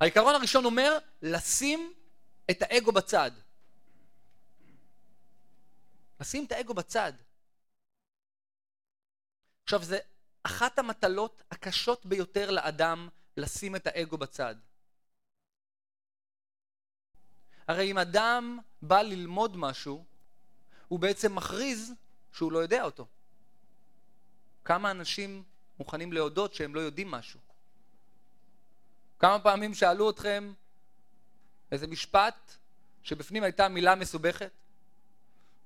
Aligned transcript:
העיקרון 0.00 0.34
הראשון 0.34 0.64
אומר 0.64 0.98
לשים 1.22 1.92
את 2.50 2.62
האגו 2.62 2.92
בצד. 2.92 3.30
לשים 6.20 6.44
את 6.44 6.52
האגו 6.52 6.74
בצד. 6.74 7.12
עכשיו, 9.64 9.82
זה 9.82 9.98
אחת 10.42 10.78
המטלות 10.78 11.42
הקשות 11.50 12.06
ביותר 12.06 12.50
לאדם 12.50 13.08
לשים 13.36 13.76
את 13.76 13.86
האגו 13.86 14.18
בצד. 14.18 14.54
הרי 17.68 17.90
אם 17.90 17.98
אדם 17.98 18.58
בא 18.82 19.02
ללמוד 19.02 19.56
משהו, 19.56 20.04
הוא 20.88 21.00
בעצם 21.00 21.34
מכריז 21.34 21.92
שהוא 22.32 22.52
לא 22.52 22.58
יודע 22.58 22.82
אותו. 22.82 23.06
כמה 24.64 24.90
אנשים 24.90 25.42
מוכנים 25.78 26.12
להודות 26.12 26.54
שהם 26.54 26.74
לא 26.74 26.80
יודעים 26.80 27.10
משהו? 27.10 27.45
כמה 29.26 29.38
פעמים 29.38 29.74
שאלו 29.74 30.10
אתכם 30.10 30.52
איזה 31.72 31.86
משפט 31.86 32.54
שבפנים 33.02 33.42
הייתה 33.42 33.68
מילה 33.68 33.94
מסובכת, 33.94 34.50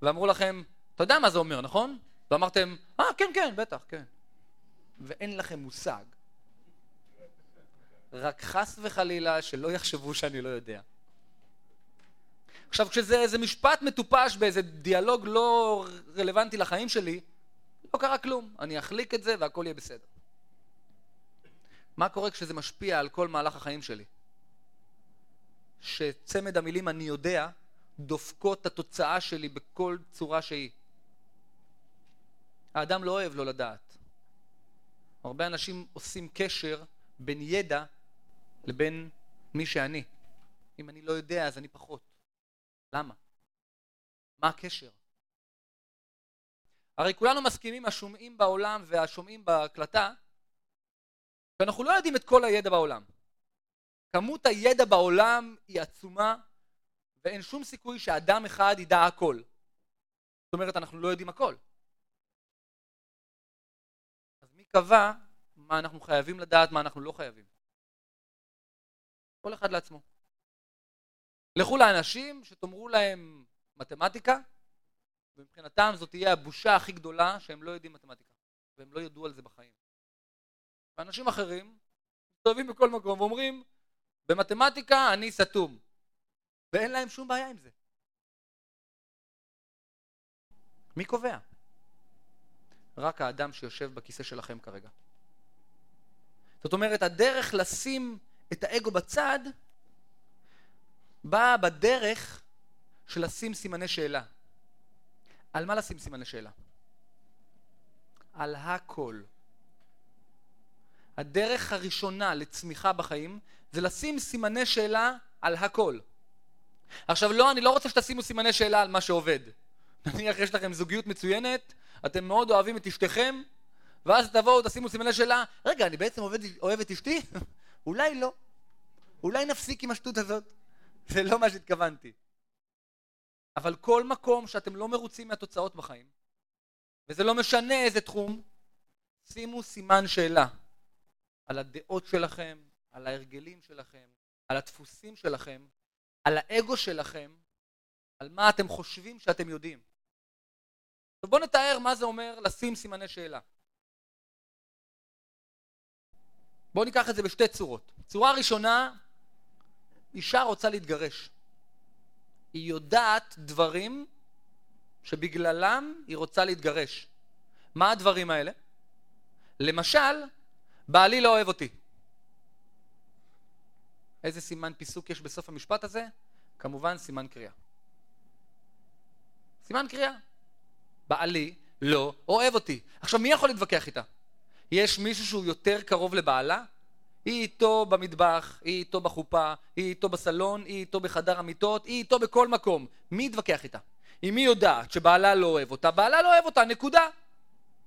ואמרו 0.02 0.26
לכם, 0.26 0.62
אתה 0.94 1.02
יודע 1.02 1.18
מה 1.18 1.30
זה 1.30 1.38
אומר, 1.38 1.60
נכון? 1.60 1.98
ואמרתם, 2.30 2.76
אה, 3.00 3.04
כן, 3.16 3.30
כן, 3.34 3.54
בטח, 3.56 3.84
כן. 3.88 4.02
ואין 5.00 5.36
לכם 5.36 5.58
מושג. 5.58 6.04
רק 8.12 8.42
חס 8.42 8.78
וחלילה 8.82 9.42
שלא 9.42 9.72
יחשבו 9.72 10.14
שאני 10.14 10.40
לא 10.40 10.48
יודע. 10.48 10.80
עכשיו, 12.68 12.88
כשזה 12.88 13.20
איזה 13.20 13.38
משפט 13.38 13.82
מטופש 13.82 14.36
באיזה 14.36 14.62
דיאלוג 14.62 15.26
לא 15.26 15.84
רלוונטי 16.16 16.56
לחיים 16.56 16.88
שלי, 16.88 17.20
לא 17.94 17.98
קרה 17.98 18.18
כלום. 18.18 18.54
אני 18.58 18.78
אחליק 18.78 19.14
את 19.14 19.22
זה 19.22 19.34
והכל 19.38 19.62
יהיה 19.64 19.74
בסדר. 19.74 20.09
מה 21.96 22.08
קורה 22.08 22.30
כשזה 22.30 22.54
משפיע 22.54 22.98
על 22.98 23.08
כל 23.08 23.28
מהלך 23.28 23.56
החיים 23.56 23.82
שלי? 23.82 24.04
שצמד 25.80 26.56
המילים 26.56 26.88
אני 26.88 27.04
יודע 27.04 27.48
דופקות 27.98 28.60
את 28.60 28.66
התוצאה 28.66 29.20
שלי 29.20 29.48
בכל 29.48 29.98
צורה 30.10 30.42
שהיא. 30.42 30.70
האדם 32.74 33.04
לא 33.04 33.10
אוהב 33.10 33.34
לא 33.34 33.46
לדעת. 33.46 33.96
הרבה 35.24 35.46
אנשים 35.46 35.86
עושים 35.92 36.28
קשר 36.34 36.84
בין 37.18 37.38
ידע 37.42 37.84
לבין 38.64 39.10
מי 39.54 39.66
שאני. 39.66 40.04
אם 40.78 40.88
אני 40.90 41.02
לא 41.02 41.12
יודע 41.12 41.46
אז 41.46 41.58
אני 41.58 41.68
פחות. 41.68 42.00
למה? 42.92 43.14
מה 44.38 44.48
הקשר? 44.48 44.90
הרי 46.98 47.14
כולנו 47.14 47.42
מסכימים, 47.42 47.86
השומעים 47.86 48.38
בעולם 48.38 48.82
והשומעים 48.86 49.44
בהקלטה, 49.44 50.12
שאנחנו 51.60 51.84
לא 51.84 51.90
יודעים 51.90 52.16
את 52.16 52.24
כל 52.24 52.44
הידע 52.44 52.70
בעולם. 52.70 53.04
כמות 54.12 54.46
הידע 54.46 54.84
בעולם 54.84 55.56
היא 55.68 55.80
עצומה, 55.80 56.36
ואין 57.24 57.42
שום 57.42 57.64
סיכוי 57.64 57.98
שאדם 57.98 58.44
אחד 58.46 58.74
ידע 58.78 59.06
הכל. 59.06 59.36
זאת 60.44 60.52
אומרת, 60.52 60.76
אנחנו 60.76 61.00
לא 61.00 61.08
יודעים 61.08 61.28
הכל. 61.28 61.54
אז 64.42 64.52
מי 64.52 64.64
קבע 64.64 65.12
מה 65.56 65.78
אנחנו 65.78 66.00
חייבים 66.00 66.40
לדעת, 66.40 66.72
מה 66.72 66.80
אנחנו 66.80 67.00
לא 67.00 67.12
חייבים? 67.12 67.44
כל 69.40 69.54
אחד 69.54 69.72
לעצמו. 69.72 70.02
לכו 71.56 71.76
לאנשים 71.76 72.44
שתאמרו 72.44 72.88
להם 72.88 73.44
מתמטיקה, 73.76 74.38
ומבחינתם 75.36 75.92
זאת 75.96 76.10
תהיה 76.10 76.32
הבושה 76.32 76.76
הכי 76.76 76.92
גדולה 76.92 77.40
שהם 77.40 77.62
לא 77.62 77.70
יודעים 77.70 77.92
מתמטיקה, 77.92 78.34
והם 78.78 78.92
לא 78.92 79.00
ידעו 79.00 79.26
על 79.26 79.32
זה 79.32 79.42
בחיים. 79.42 79.79
ואנשים 81.00 81.28
אחרים 81.28 81.76
מסתובבים 82.36 82.66
בכל 82.66 82.90
מקום 82.90 83.20
ואומרים, 83.20 83.64
במתמטיקה 84.28 85.14
אני 85.14 85.32
סתום, 85.32 85.78
ואין 86.72 86.90
להם 86.90 87.08
שום 87.08 87.28
בעיה 87.28 87.50
עם 87.50 87.58
זה. 87.58 87.70
מי 90.96 91.04
קובע? 91.04 91.38
רק 92.98 93.20
האדם 93.20 93.52
שיושב 93.52 93.94
בכיסא 93.94 94.22
שלכם 94.22 94.58
כרגע. 94.58 94.88
זאת 96.62 96.72
אומרת, 96.72 97.02
הדרך 97.02 97.54
לשים 97.54 98.18
את 98.52 98.64
האגו 98.64 98.90
בצד 98.90 99.38
באה 101.24 101.56
בדרך 101.56 102.42
של 103.06 103.24
לשים 103.24 103.54
סימני 103.54 103.88
שאלה. 103.88 104.22
על 105.52 105.66
מה 105.66 105.74
לשים 105.74 105.98
סימני 105.98 106.24
שאלה? 106.24 106.50
על 108.32 108.54
הכל. 108.54 109.22
הדרך 111.20 111.72
הראשונה 111.72 112.34
לצמיחה 112.34 112.92
בחיים 112.92 113.38
זה 113.72 113.80
לשים 113.80 114.18
סימני 114.18 114.66
שאלה 114.66 115.12
על 115.40 115.54
הכל. 115.54 115.98
עכשיו 117.08 117.32
לא, 117.32 117.50
אני 117.50 117.60
לא 117.60 117.70
רוצה 117.70 117.88
שתשימו 117.88 118.22
סימני 118.22 118.52
שאלה 118.52 118.82
על 118.82 118.88
מה 118.88 119.00
שעובד. 119.00 119.38
נניח 120.14 120.38
יש 120.38 120.54
לכם 120.54 120.72
זוגיות 120.72 121.06
מצוינת, 121.06 121.74
אתם 122.06 122.24
מאוד 122.24 122.50
אוהבים 122.50 122.76
את 122.76 122.86
אשתכם, 122.86 123.42
ואז 124.06 124.30
תבואו, 124.30 124.62
תשימו 124.62 124.88
סימני 124.88 125.12
שאלה, 125.12 125.44
רגע, 125.64 125.86
אני 125.86 125.96
בעצם 125.96 126.22
עובד, 126.22 126.38
אוהב 126.62 126.80
את 126.80 126.90
אשתי? 126.90 127.20
אולי 127.86 128.14
לא. 128.14 128.32
אולי 129.22 129.44
נפסיק 129.44 129.84
עם 129.84 129.90
השטות 129.90 130.18
הזאת. 130.18 130.44
זה 131.12 131.22
לא 131.22 131.38
מה 131.38 131.50
שהתכוונתי. 131.50 132.12
אבל 133.56 133.74
כל 133.74 134.04
מקום 134.04 134.46
שאתם 134.46 134.76
לא 134.76 134.88
מרוצים 134.88 135.28
מהתוצאות 135.28 135.76
בחיים, 135.76 136.06
וזה 137.08 137.24
לא 137.24 137.34
משנה 137.34 137.84
איזה 137.84 138.00
תחום, 138.00 138.42
שימו 139.32 139.62
סימן 139.62 140.06
שאלה 140.06 140.46
על 141.50 141.58
הדעות 141.58 142.06
שלכם, 142.06 142.58
על 142.92 143.06
ההרגלים 143.06 143.60
שלכם, 143.62 144.08
על 144.48 144.56
הדפוסים 144.56 145.16
שלכם, 145.16 145.66
על 146.24 146.38
האגו 146.38 146.76
שלכם, 146.76 147.34
על 148.18 148.28
מה 148.28 148.48
אתם 148.48 148.68
חושבים 148.68 149.18
שאתם 149.18 149.48
יודעים. 149.48 149.80
עכשיו 151.16 151.30
בואו 151.30 151.42
נתאר 151.42 151.78
מה 151.78 151.94
זה 151.94 152.04
אומר 152.04 152.40
לשים 152.40 152.74
סימני 152.74 153.08
שאלה. 153.08 153.40
בואו 156.74 156.84
ניקח 156.84 157.10
את 157.10 157.16
זה 157.16 157.22
בשתי 157.22 157.48
צורות. 157.48 157.92
צורה 158.06 158.32
ראשונה, 158.32 158.96
אישה 160.14 160.42
רוצה 160.42 160.70
להתגרש. 160.70 161.30
היא 162.52 162.68
יודעת 162.68 163.34
דברים 163.38 164.06
שבגללם 165.02 166.04
היא 166.06 166.16
רוצה 166.16 166.44
להתגרש. 166.44 167.06
מה 167.74 167.90
הדברים 167.90 168.30
האלה? 168.30 168.52
למשל, 169.60 170.24
בעלי 170.90 171.20
לא 171.20 171.28
אוהב 171.28 171.48
אותי. 171.48 171.68
איזה 174.24 174.40
סימן 174.40 174.72
פיסוק 174.76 175.10
יש 175.10 175.20
בסוף 175.20 175.48
המשפט 175.48 175.84
הזה? 175.84 176.06
כמובן 176.58 176.98
סימן 176.98 177.26
קריאה. 177.26 177.50
סימן 179.66 179.86
קריאה. 179.88 180.12
בעלי 181.08 181.54
לא 181.82 182.14
אוהב 182.28 182.54
אותי. 182.54 182.80
עכשיו, 183.00 183.20
מי 183.20 183.28
יכול 183.32 183.48
להתווכח 183.48 183.86
איתה? 183.86 184.02
יש 184.72 184.98
מישהו 184.98 185.26
שהוא 185.26 185.44
יותר 185.44 185.82
קרוב 185.82 186.14
לבעלה? 186.14 186.64
היא 187.24 187.42
איתו 187.42 187.86
במטבח, 187.86 188.60
היא 188.64 188.78
איתו 188.78 189.00
בחופה, 189.00 189.54
היא 189.76 189.88
איתו 189.88 190.08
בסלון, 190.08 190.64
היא 190.64 190.80
איתו 190.80 191.00
בחדר 191.00 191.38
המיטות, 191.38 191.86
היא 191.86 191.98
איתו 191.98 192.18
בכל 192.18 192.48
מקום. 192.48 192.86
מי 193.10 193.26
יתווכח 193.26 193.64
איתה? 193.64 193.78
אם 194.22 194.36
היא 194.36 194.46
יודעת 194.46 194.92
שבעלה 194.92 195.34
לא 195.34 195.46
אוהב 195.46 195.70
אותה, 195.70 195.90
בעלה 195.90 196.22
לא 196.22 196.32
אוהב 196.32 196.44
אותה, 196.44 196.64
נקודה. 196.64 197.06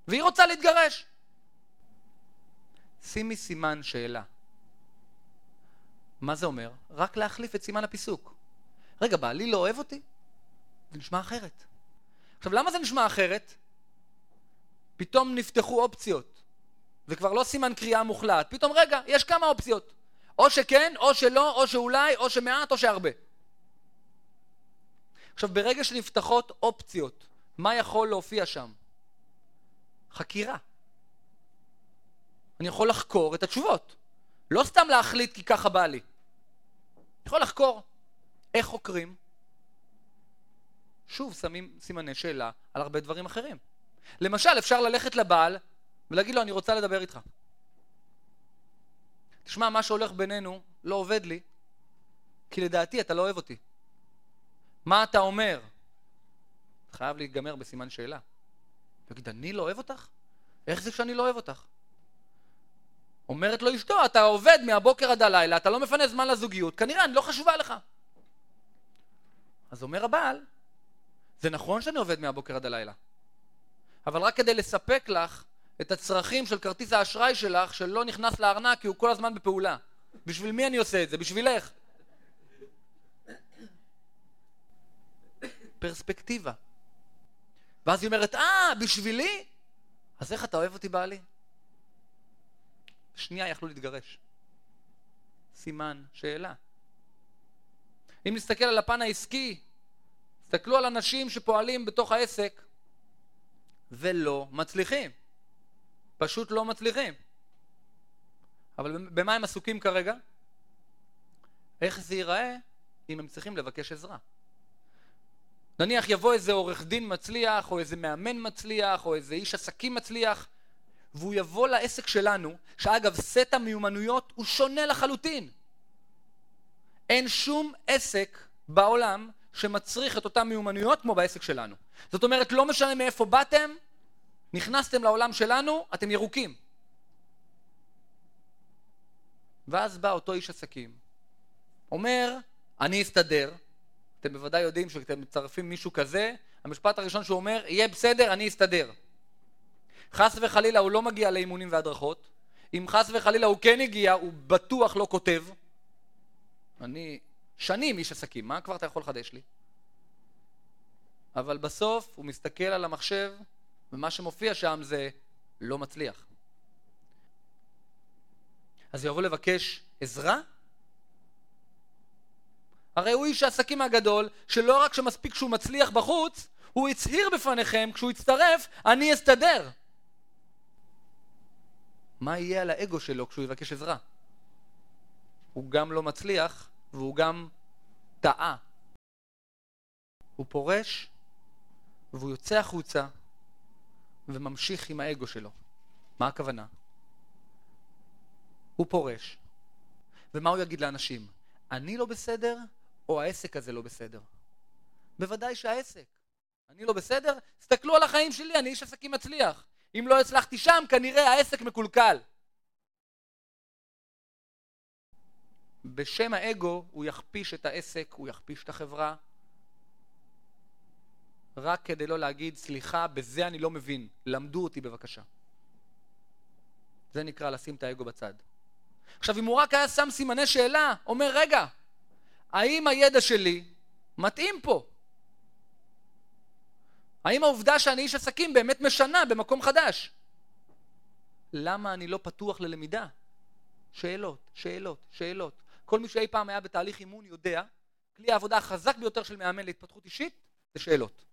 והיא 0.08 0.24
רוצה 0.24 0.48
להתגרש. 0.48 1.06
שימי 3.04 3.36
סימן 3.36 3.84
שאלה. 3.84 4.24
מה 6.22 6.36
זה 6.36 6.46
אומר? 6.46 6.72
רק 6.92 7.18
להחליף 7.18 7.56
את 7.56 7.64
סימן 7.64 7.84
הפיסוק. 7.84 8.34
רגע, 9.02 9.18
בעלי 9.18 9.52
לא 9.52 9.58
אוהב 9.58 9.78
אותי? 9.78 10.02
זה 10.92 10.98
נשמע 10.98 11.20
אחרת. 11.20 11.64
עכשיו, 12.38 12.54
למה 12.54 12.72
זה 12.72 12.80
נשמע 12.80 13.06
אחרת? 13.06 13.54
פתאום 14.98 15.36
נפתחו 15.36 15.82
אופציות. 15.82 16.42
זה 17.08 17.16
כבר 17.16 17.34
לא 17.34 17.44
סימן 17.44 17.74
קריאה 17.74 18.04
מוחלט. 18.04 18.48
פתאום, 18.50 18.72
רגע, 18.76 19.02
יש 19.08 19.24
כמה 19.24 19.48
אופציות. 19.48 19.94
או 20.40 20.50
שכן, 20.50 20.94
או 20.98 21.14
שלא, 21.14 21.62
או 21.62 21.68
שאולי, 21.68 22.16
או 22.16 22.30
שמעט, 22.30 22.72
או 22.72 22.78
שהרבה. 22.78 23.10
עכשיו, 25.34 25.50
ברגע 25.50 25.84
שנפתחות 25.84 26.52
אופציות, 26.64 27.28
מה 27.58 27.76
יכול 27.76 28.08
להופיע 28.08 28.46
שם? 28.46 28.72
חקירה. 30.12 30.58
אני 32.64 32.68
יכול 32.68 32.90
לחקור 32.90 33.36
את 33.36 33.44
התשובות. 33.44 33.96
לא 34.52 34.64
סתם 34.64 34.88
להחליט 34.90 35.34
כי 35.34 35.44
ככה 35.44 35.70
בא 35.70 35.86
לי. 35.86 35.98
אני 35.98 37.04
יכול 37.26 37.42
לחקור. 37.42 37.84
איך 38.54 38.66
חוקרים? 38.66 39.16
שוב, 41.08 41.34
שמים 41.34 41.78
סימני 41.82 42.16
שאלה 42.16 42.52
על 42.74 42.82
הרבה 42.82 43.00
דברים 43.00 43.26
אחרים. 43.26 43.58
למשל, 44.22 44.50
אפשר 44.60 44.82
ללכת 44.82 45.16
לבעל 45.16 45.58
ולהגיד 46.12 46.36
לו, 46.36 46.42
אני 46.42 46.52
רוצה 46.52 46.76
לדבר 46.76 47.02
איתך. 47.02 47.20
תשמע, 49.44 49.70
מה 49.70 49.84
שהולך 49.84 50.12
בינינו 50.12 50.62
לא 50.84 50.96
עובד 50.96 51.26
לי, 51.26 51.40
כי 52.52 52.62
לדעתי 52.62 53.02
אתה 53.02 53.14
לא 53.14 53.22
אוהב 53.22 53.38
אותי. 53.38 53.58
מה 54.86 55.04
אתה 55.04 55.20
אומר? 55.20 55.62
חייב 56.92 57.18
להיגמר 57.18 57.56
בסימן 57.56 57.90
שאלה. 57.90 58.20
תגיד, 59.06 59.30
אני 59.30 59.54
לא 59.54 59.62
אוהב 59.62 59.78
אותך? 59.78 60.08
איך 60.68 60.82
זה 60.82 60.92
שאני 60.92 61.14
לא 61.14 61.24
אוהב 61.24 61.36
אותך? 61.36 61.66
אומרת 63.30 63.62
לו 63.62 63.76
אשתו, 63.76 64.06
אתה 64.06 64.22
עובד 64.22 64.60
מהבוקר 64.66 65.12
עד 65.12 65.22
הלילה, 65.22 65.58
אתה 65.58 65.70
לא 65.70 65.80
מפנה 65.80 66.08
זמן 66.08 66.28
לזוגיות, 66.28 66.76
כנראה 66.76 67.06
אני 67.06 67.14
לא 67.14 67.22
חשובה 67.22 67.58
לך. 67.58 67.74
אז 69.72 69.84
אומר 69.84 70.06
הבעל, 70.06 70.40
זה 71.40 71.50
נכון 71.50 71.82
שאני 71.82 71.98
עובד 71.98 72.20
מהבוקר 72.20 72.56
עד 72.56 72.66
הלילה, 72.66 72.92
אבל 74.08 74.22
רק 74.22 74.36
כדי 74.36 74.54
לספק 74.54 75.10
לך 75.10 75.44
את 75.82 75.92
הצרכים 75.92 76.46
של 76.46 76.60
כרטיס 76.60 76.94
האשראי 76.94 77.36
שלך 77.36 77.74
שלא 77.74 78.06
נכנס 78.06 78.40
לארנק 78.40 78.80
כי 78.80 78.88
הוא 78.88 78.96
כל 78.96 79.10
הזמן 79.10 79.36
בפעולה. 79.36 79.78
בשביל 80.26 80.52
מי 80.52 80.68
אני 80.68 80.78
עושה 80.78 81.04
את 81.04 81.10
זה? 81.10 81.18
בשבילך. 81.18 81.70
פרספקטיבה. 85.80 86.52
ואז 87.86 88.04
היא 88.04 88.08
אומרת, 88.08 88.36
אה, 88.36 88.76
בשבילי? 88.80 89.46
אז 90.20 90.34
איך 90.34 90.44
אתה 90.44 90.58
אוהב 90.58 90.74
אותי 90.74 90.90
בעלי? 90.90 91.20
שנייה 93.16 93.48
יכלו 93.48 93.68
להתגרש. 93.68 94.18
סימן 95.56 96.04
שאלה. 96.14 96.54
אם 98.26 98.34
נסתכל 98.36 98.64
על 98.64 98.78
הפן 98.78 99.02
העסקי, 99.02 99.60
תסתכלו 100.44 100.78
על 100.78 100.86
אנשים 100.86 101.30
שפועלים 101.30 101.86
בתוך 101.86 102.12
העסק 102.12 102.62
ולא 103.92 104.48
מצליחים. 104.52 105.12
פשוט 106.18 106.52
לא 106.52 106.66
מצליחים. 106.66 107.14
אבל 108.78 109.10
במה 109.10 109.36
הם 109.36 109.44
עסוקים 109.44 109.80
כרגע? 109.80 110.14
איך 111.82 112.00
זה 112.00 112.16
ייראה 112.16 112.56
אם 113.10 113.20
הם 113.20 113.28
צריכים 113.28 113.58
לבקש 113.58 113.92
עזרה. 113.92 114.18
נניח 115.80 116.10
יבוא 116.10 116.34
איזה 116.34 116.52
עורך 116.52 116.84
דין 116.84 117.14
מצליח, 117.14 117.72
או 117.72 117.80
איזה 117.80 117.96
מאמן 117.96 118.48
מצליח, 118.48 119.06
או 119.06 119.16
איזה 119.16 119.36
איש 119.36 119.54
עסקים 119.54 119.96
מצליח, 119.96 120.48
והוא 121.14 121.34
יבוא 121.34 121.68
לעסק 121.68 122.08
שלנו, 122.08 122.58
שאגב 122.78 123.16
סט 123.16 123.54
המיומנויות 123.54 124.34
הוא 124.36 124.46
שונה 124.46 124.86
לחלוטין. 124.86 125.50
אין 127.10 127.28
שום 127.28 127.74
עסק 127.88 128.38
בעולם 128.68 129.30
שמצריך 129.54 130.18
את 130.18 130.26
אותן 130.26 130.48
מיומנויות 130.48 131.02
כמו 131.02 131.16
בעסק 131.16 131.42
שלנו. 131.42 131.76
זאת 132.12 132.24
אומרת, 132.24 132.52
לא 132.52 132.66
משנה 132.66 132.96
מאיפה 132.96 133.26
באתם, 133.26 133.72
נכנסתם 134.54 135.04
לעולם 135.04 135.34
שלנו, 135.34 135.86
אתם 135.94 136.12
ירוקים. 136.12 136.56
ואז 139.68 139.98
בא 139.98 140.12
אותו 140.12 140.34
איש 140.34 140.50
עסקים, 140.50 140.92
אומר, 141.92 142.38
אני 142.82 143.02
אסתדר, 143.02 143.54
אתם 144.20 144.34
בוודאי 144.34 144.62
יודעים 144.62 144.90
שכשאתם 144.90 145.22
מצרפים 145.22 145.70
מישהו 145.70 145.94
כזה, 145.94 146.34
המשפט 146.64 147.00
הראשון 147.00 147.24
שהוא 147.24 147.36
אומר, 147.36 147.64
יהיה 147.68 147.88
בסדר, 147.88 148.34
אני 148.34 148.48
אסתדר. 148.48 148.92
חס 150.14 150.38
וחלילה 150.42 150.80
הוא 150.80 150.92
לא 150.92 151.02
מגיע 151.02 151.32
לאימונים 151.32 151.70
והדרכות, 151.72 152.30
אם 152.74 152.86
חס 152.88 153.10
וחלילה 153.14 153.48
הוא 153.48 153.58
כן 153.62 153.82
הגיע, 153.82 154.14
הוא 154.14 154.34
בטוח 154.48 154.96
לא 154.96 155.08
כותב. 155.10 155.44
אני 156.82 157.20
שנים 157.58 157.98
איש 157.98 158.12
עסקים, 158.12 158.48
מה 158.48 158.62
כבר 158.62 158.76
אתה 158.76 158.86
יכול 158.86 159.02
לחדש 159.02 159.34
לי? 159.34 159.42
אבל 161.36 161.58
בסוף 161.58 162.14
הוא 162.16 162.26
מסתכל 162.26 162.64
על 162.64 162.86
המחשב, 162.86 163.34
ומה 163.94 164.12
שמופיע 164.12 164.54
שם 164.54 164.80
זה 164.82 165.10
לא 165.62 165.78
מצליח. 165.78 166.26
אז 168.94 169.06
יבוא 169.06 169.22
לבקש 169.22 169.82
עזרה? 170.02 170.40
הרי 172.96 173.12
הוא 173.12 173.26
איש 173.26 173.44
העסקים 173.44 173.82
הגדול, 173.82 174.30
שלא 174.48 174.82
רק 174.82 174.94
שמספיק 174.94 175.36
שהוא 175.36 175.50
מצליח 175.50 175.90
בחוץ, 175.90 176.48
הוא 176.74 176.90
הצהיר 176.90 177.30
בפניכם, 177.34 177.90
כשהוא 177.94 178.12
יצטרף, 178.12 178.68
אני 178.86 179.14
אסתדר. 179.14 179.70
מה 182.24 182.40
יהיה 182.40 182.62
על 182.62 182.70
האגו 182.70 183.00
שלו 183.00 183.30
כשהוא 183.30 183.44
יבקש 183.46 183.74
עזרה? 183.74 183.98
הוא 185.54 185.72
גם 185.72 185.92
לא 185.92 186.04
מצליח, 186.04 186.70
והוא 186.94 187.16
גם 187.16 187.50
טעה. 188.22 188.58
הוא 190.36 190.46
פורש, 190.50 191.10
והוא 192.14 192.30
יוצא 192.30 192.56
החוצה, 192.56 193.08
וממשיך 194.28 194.90
עם 194.90 195.00
האגו 195.00 195.28
שלו. 195.28 195.52
מה 196.20 196.28
הכוונה? 196.28 196.66
הוא 198.76 198.88
פורש, 198.90 199.38
ומה 200.34 200.50
הוא 200.50 200.58
יגיד 200.58 200.82
לאנשים? 200.82 201.28
אני 201.72 201.98
לא 201.98 202.06
בסדר, 202.06 202.58
או 203.10 203.22
העסק 203.22 203.56
הזה 203.56 203.72
לא 203.72 203.82
בסדר? 203.82 204.22
בוודאי 205.20 205.56
שהעסק. 205.56 206.06
אני 206.70 206.86
לא 206.86 206.94
בסדר? 206.94 207.38
תסתכלו 207.60 207.96
על 207.96 208.04
החיים 208.04 208.32
שלי, 208.32 208.60
אני 208.60 208.70
איש 208.70 208.84
עסקים 208.84 209.12
מצליח. 209.12 209.66
אם 209.96 210.06
לא 210.08 210.20
הצלחתי 210.20 210.58
שם, 210.58 210.84
כנראה 210.90 211.34
העסק 211.34 211.62
מקולקל. 211.62 212.18
בשם 215.86 216.34
האגו 216.34 216.86
הוא 216.92 217.06
יכפיש 217.06 217.54
את 217.54 217.66
העסק, 217.66 218.14
הוא 218.18 218.28
יכפיש 218.28 218.64
את 218.64 218.70
החברה, 218.70 219.16
רק 221.58 221.86
כדי 221.86 222.08
לא 222.08 222.20
להגיד, 222.20 222.58
סליחה, 222.58 223.08
בזה 223.08 223.48
אני 223.48 223.60
לא 223.60 223.70
מבין, 223.70 224.08
למדו 224.26 224.64
אותי 224.64 224.82
בבקשה. 224.82 225.22
זה 227.14 227.24
נקרא 227.24 227.50
לשים 227.50 227.76
את 227.76 227.84
האגו 227.84 228.06
בצד. 228.06 228.34
עכשיו, 229.20 229.38
אם 229.38 229.46
הוא 229.46 229.56
רק 229.56 229.74
היה 229.74 229.88
שם 229.88 230.08
סימני 230.12 230.48
שאלה, 230.48 230.94
אומר, 231.06 231.32
רגע, 231.34 231.66
האם 232.52 232.88
הידע 232.88 233.22
שלי 233.22 233.64
מתאים 234.18 234.56
פה? 234.64 234.86
האם 237.26 237.44
העובדה 237.44 237.80
שאני 237.80 238.02
איש 238.02 238.16
עסקים 238.16 238.54
באמת 238.54 238.82
משנה 238.82 239.26
במקום 239.26 239.62
חדש? 239.62 240.12
למה 241.54 241.94
אני 241.94 242.08
לא 242.08 242.20
פתוח 242.24 242.62
ללמידה? 242.62 243.08
שאלות, 243.92 244.50
שאלות, 244.54 245.08
שאלות. 245.12 245.62
כל 245.86 246.00
מי 246.00 246.08
שאי 246.08 246.28
פעם 246.28 246.50
היה 246.50 246.60
בתהליך 246.60 247.00
אימון 247.00 247.26
יודע, 247.26 247.64
כלי 248.18 248.32
העבודה 248.32 248.58
החזק 248.58 248.98
ביותר 248.98 249.24
של 249.24 249.36
מאמן 249.36 249.66
להתפתחות 249.66 250.06
אישית 250.06 250.40
זה 250.74 250.80
שאלות. 250.80 251.26